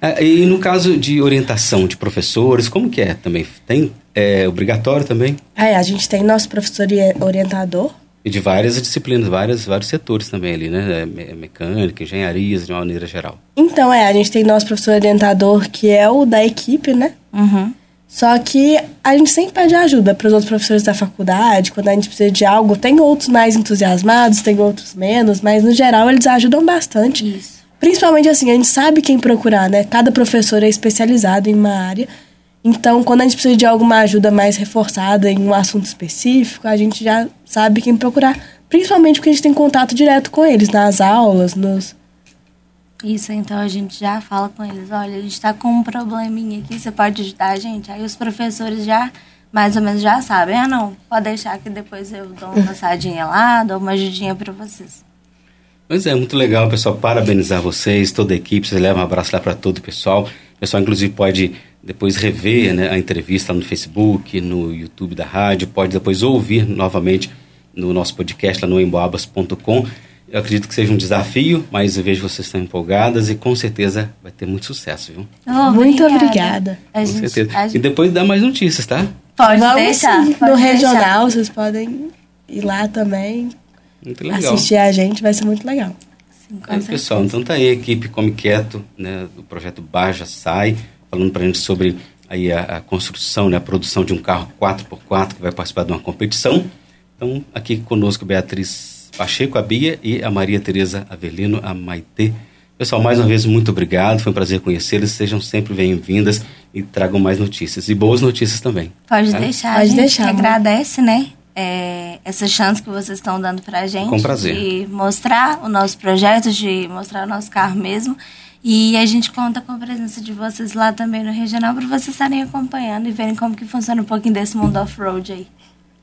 Ah, 0.00 0.20
E 0.22 0.46
no 0.46 0.58
caso 0.58 0.96
de 0.96 1.20
orientação 1.20 1.86
de 1.86 1.96
professores, 1.96 2.68
como 2.68 2.88
que 2.88 3.00
é 3.00 3.14
também? 3.14 3.46
Tem 3.66 3.92
é, 4.14 4.46
obrigatório 4.48 5.04
também? 5.06 5.36
Aí, 5.56 5.74
a 5.74 5.82
gente 5.82 6.08
tem 6.08 6.22
nosso 6.22 6.48
professor 6.48 6.90
e- 6.92 7.14
orientador. 7.20 7.90
E 8.24 8.30
de 8.30 8.38
várias 8.38 8.80
disciplinas, 8.80 9.26
várias, 9.28 9.64
vários 9.64 9.88
setores 9.88 10.28
também 10.28 10.54
ali, 10.54 10.68
né? 10.68 11.02
É, 11.02 11.06
me- 11.06 11.34
Mecânica, 11.34 12.04
engenharias, 12.04 12.66
de 12.66 12.72
uma 12.72 12.78
maneira 12.78 13.04
geral. 13.06 13.36
Então, 13.56 13.92
é, 13.92 14.06
a 14.06 14.12
gente 14.12 14.30
tem 14.30 14.44
nosso 14.44 14.66
professor 14.66 14.94
orientador, 14.94 15.68
que 15.68 15.88
é 15.90 16.08
o 16.08 16.24
da 16.24 16.44
equipe, 16.44 16.94
né? 16.94 17.14
Uhum. 17.32 17.72
Só 18.12 18.38
que 18.38 18.78
a 19.02 19.16
gente 19.16 19.30
sempre 19.30 19.52
pede 19.52 19.74
ajuda 19.74 20.14
para 20.14 20.26
os 20.26 20.34
outros 20.34 20.48
professores 20.48 20.82
da 20.82 20.92
faculdade, 20.92 21.72
quando 21.72 21.88
a 21.88 21.94
gente 21.94 22.08
precisa 22.08 22.30
de 22.30 22.44
algo. 22.44 22.76
Tem 22.76 23.00
outros 23.00 23.30
mais 23.30 23.56
entusiasmados, 23.56 24.42
tem 24.42 24.60
outros 24.60 24.94
menos, 24.94 25.40
mas 25.40 25.64
no 25.64 25.72
geral 25.72 26.10
eles 26.10 26.26
ajudam 26.26 26.62
bastante. 26.62 27.26
Isso. 27.38 27.62
Principalmente 27.80 28.28
assim, 28.28 28.50
a 28.50 28.54
gente 28.54 28.68
sabe 28.68 29.00
quem 29.00 29.18
procurar, 29.18 29.70
né? 29.70 29.84
Cada 29.84 30.12
professor 30.12 30.62
é 30.62 30.68
especializado 30.68 31.48
em 31.48 31.54
uma 31.54 31.74
área. 31.74 32.06
Então, 32.62 33.02
quando 33.02 33.22
a 33.22 33.24
gente 33.24 33.32
precisa 33.32 33.56
de 33.56 33.64
alguma 33.64 34.00
ajuda 34.00 34.30
mais 34.30 34.58
reforçada 34.58 35.30
em 35.30 35.38
um 35.38 35.54
assunto 35.54 35.86
específico, 35.86 36.68
a 36.68 36.76
gente 36.76 37.02
já 37.02 37.26
sabe 37.46 37.80
quem 37.80 37.96
procurar. 37.96 38.38
Principalmente 38.68 39.16
porque 39.16 39.30
a 39.30 39.32
gente 39.32 39.42
tem 39.42 39.54
contato 39.54 39.94
direto 39.94 40.30
com 40.30 40.44
eles 40.44 40.68
nas 40.68 41.00
aulas, 41.00 41.54
nos. 41.54 41.96
Isso, 43.02 43.32
então 43.32 43.58
a 43.58 43.66
gente 43.66 43.98
já 43.98 44.20
fala 44.20 44.48
com 44.48 44.64
eles, 44.64 44.90
olha, 44.90 45.16
a 45.16 45.20
gente 45.20 45.40
tá 45.40 45.52
com 45.52 45.68
um 45.68 45.82
probleminha 45.82 46.60
aqui, 46.60 46.78
você 46.78 46.92
pode 46.92 47.20
ajudar 47.22 47.48
a 47.48 47.56
gente? 47.56 47.90
Aí 47.90 48.04
os 48.04 48.14
professores 48.14 48.84
já, 48.84 49.10
mais 49.50 49.74
ou 49.74 49.82
menos, 49.82 50.00
já 50.00 50.22
sabem, 50.22 50.56
ah 50.56 50.68
não, 50.68 50.96
pode 51.08 51.24
deixar 51.24 51.58
que 51.58 51.68
depois 51.68 52.12
eu 52.12 52.28
dou 52.28 52.50
uma 52.50 52.64
passadinha 52.64 53.26
lá, 53.26 53.64
dou 53.64 53.78
uma 53.78 53.92
ajudinha 53.92 54.34
para 54.36 54.52
vocês. 54.52 55.04
Mas 55.88 56.06
é 56.06 56.14
muito 56.14 56.36
legal, 56.36 56.68
pessoal, 56.68 56.96
parabenizar 56.96 57.60
vocês, 57.60 58.12
toda 58.12 58.34
a 58.34 58.36
equipe, 58.36 58.68
vocês 58.68 58.80
levam 58.80 59.02
um 59.02 59.04
abraço 59.04 59.34
lá 59.34 59.40
para 59.40 59.54
todo 59.54 59.78
o 59.78 59.82
pessoal. 59.82 60.28
O 60.56 60.60
pessoal, 60.60 60.80
inclusive, 60.80 61.12
pode 61.12 61.54
depois 61.82 62.14
rever 62.16 62.72
né, 62.72 62.88
a 62.88 62.96
entrevista 62.96 63.52
no 63.52 63.62
Facebook, 63.62 64.40
no 64.40 64.72
YouTube 64.72 65.16
da 65.16 65.24
rádio, 65.24 65.66
pode 65.66 65.92
depois 65.92 66.22
ouvir 66.22 66.64
novamente 66.64 67.30
no 67.74 67.92
nosso 67.92 68.14
podcast 68.14 68.64
lá 68.64 68.70
no 68.70 68.80
emboabas.com. 68.80 69.86
Eu 70.32 70.40
acredito 70.40 70.66
que 70.66 70.74
seja 70.74 70.90
um 70.90 70.96
desafio, 70.96 71.62
mas 71.70 71.98
eu 71.98 72.02
vejo 72.02 72.22
vocês 72.26 72.46
estão 72.46 72.58
empolgadas 72.58 73.28
e 73.28 73.34
com 73.34 73.54
certeza 73.54 74.10
vai 74.22 74.32
ter 74.32 74.46
muito 74.46 74.64
sucesso, 74.64 75.12
viu? 75.12 75.28
Oh, 75.46 75.70
Muito 75.72 76.02
obrigada. 76.04 76.78
A 76.94 77.00
Com 77.00 77.06
gente, 77.06 77.28
certeza. 77.28 77.58
a 77.58 77.66
E 77.66 77.68
gente 77.68 77.82
depois 77.82 78.10
dá 78.10 78.24
mais 78.24 78.40
notícias, 78.40 78.86
tá? 78.86 79.06
pode 79.36 79.60
Vamos 79.60 79.76
deixar. 79.82 80.24
sim, 80.24 80.32
pode 80.32 80.50
no 80.52 80.56
deixar. 80.56 80.72
regional, 80.72 81.30
vocês 81.30 81.48
podem 81.50 82.08
ir 82.48 82.62
lá 82.62 82.88
também, 82.88 83.50
Muito 84.04 84.24
legal. 84.26 84.54
assistir 84.54 84.76
a 84.76 84.90
gente, 84.90 85.20
vai 85.22 85.34
ser 85.34 85.44
muito 85.44 85.66
legal. 85.66 85.94
Sim, 86.48 86.56
com 86.56 86.60
Aí, 86.72 86.80
certeza. 86.80 86.88
pessoal, 86.92 87.24
então 87.24 87.42
tá 87.44 87.52
aí 87.54 87.68
a 87.68 87.72
equipe 87.72 88.08
Come 88.08 88.32
Quieto, 88.32 88.82
né, 88.96 89.26
do 89.36 89.42
projeto 89.42 89.82
Baja 89.82 90.24
Sai, 90.24 90.76
falando 91.10 91.30
pra 91.30 91.44
gente 91.44 91.58
sobre 91.58 91.98
aí 92.26 92.50
a, 92.50 92.60
a 92.62 92.80
construção, 92.80 93.50
né, 93.50 93.58
a 93.58 93.60
produção 93.60 94.02
de 94.02 94.14
um 94.14 94.18
carro 94.18 94.50
4x4 94.58 95.34
que 95.34 95.42
vai 95.42 95.52
participar 95.52 95.84
de 95.84 95.92
uma 95.92 96.00
competição. 96.00 96.64
Então, 97.16 97.44
aqui 97.54 97.76
conosco 97.78 98.24
Beatriz 98.24 98.91
Pacheco, 99.16 99.58
a 99.58 99.62
Bia, 99.62 99.98
e 100.02 100.22
a 100.22 100.30
Maria 100.30 100.58
Tereza 100.60 101.06
Avelino, 101.08 101.60
a 101.62 101.74
Maitê. 101.74 102.32
Pessoal, 102.78 103.02
mais 103.02 103.18
uma 103.18 103.26
vez, 103.28 103.44
muito 103.44 103.70
obrigado, 103.70 104.20
foi 104.20 104.30
um 104.32 104.34
prazer 104.34 104.60
conhecê-los, 104.60 105.10
sejam 105.12 105.40
sempre 105.40 105.72
bem-vindas 105.74 106.42
e 106.74 106.82
tragam 106.82 107.20
mais 107.20 107.38
notícias, 107.38 107.88
e 107.88 107.94
boas 107.94 108.20
notícias 108.20 108.60
também. 108.60 108.92
Pode 109.06 109.30
Tá? 109.30 109.38
deixar, 109.38 109.74
Pode 109.74 109.82
a 109.84 109.86
gente 109.86 109.96
deixar, 109.96 110.28
agradece, 110.28 111.00
né? 111.02 111.26
é, 111.54 112.18
essa 112.24 112.48
chance 112.48 112.82
que 112.82 112.88
vocês 112.88 113.18
estão 113.18 113.38
dando 113.40 113.60
pra 113.62 113.86
gente. 113.86 114.08
Com 114.08 114.20
prazer. 114.20 114.54
De 114.56 114.86
mostrar 114.90 115.60
o 115.62 115.68
nosso 115.68 115.98
projeto, 115.98 116.50
de 116.50 116.88
mostrar 116.88 117.24
o 117.26 117.28
nosso 117.28 117.50
carro 117.50 117.76
mesmo. 117.78 118.16
E 118.64 118.96
a 118.96 119.04
gente 119.04 119.30
conta 119.30 119.60
com 119.60 119.72
a 119.72 119.76
presença 119.76 120.20
de 120.20 120.32
vocês 120.32 120.72
lá 120.72 120.92
também 120.92 121.22
no 121.22 121.30
regional 121.32 121.74
para 121.74 121.84
vocês 121.86 122.08
estarem 122.08 122.42
acompanhando 122.42 123.06
e 123.08 123.12
verem 123.12 123.34
como 123.34 123.54
que 123.54 123.66
funciona 123.66 124.00
um 124.00 124.04
pouquinho 124.04 124.32
desse 124.32 124.56
mundo 124.56 124.76
off-road 124.78 125.30
aí. 125.32 125.46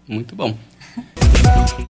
Muito 0.07 0.35
bom. 0.35 0.55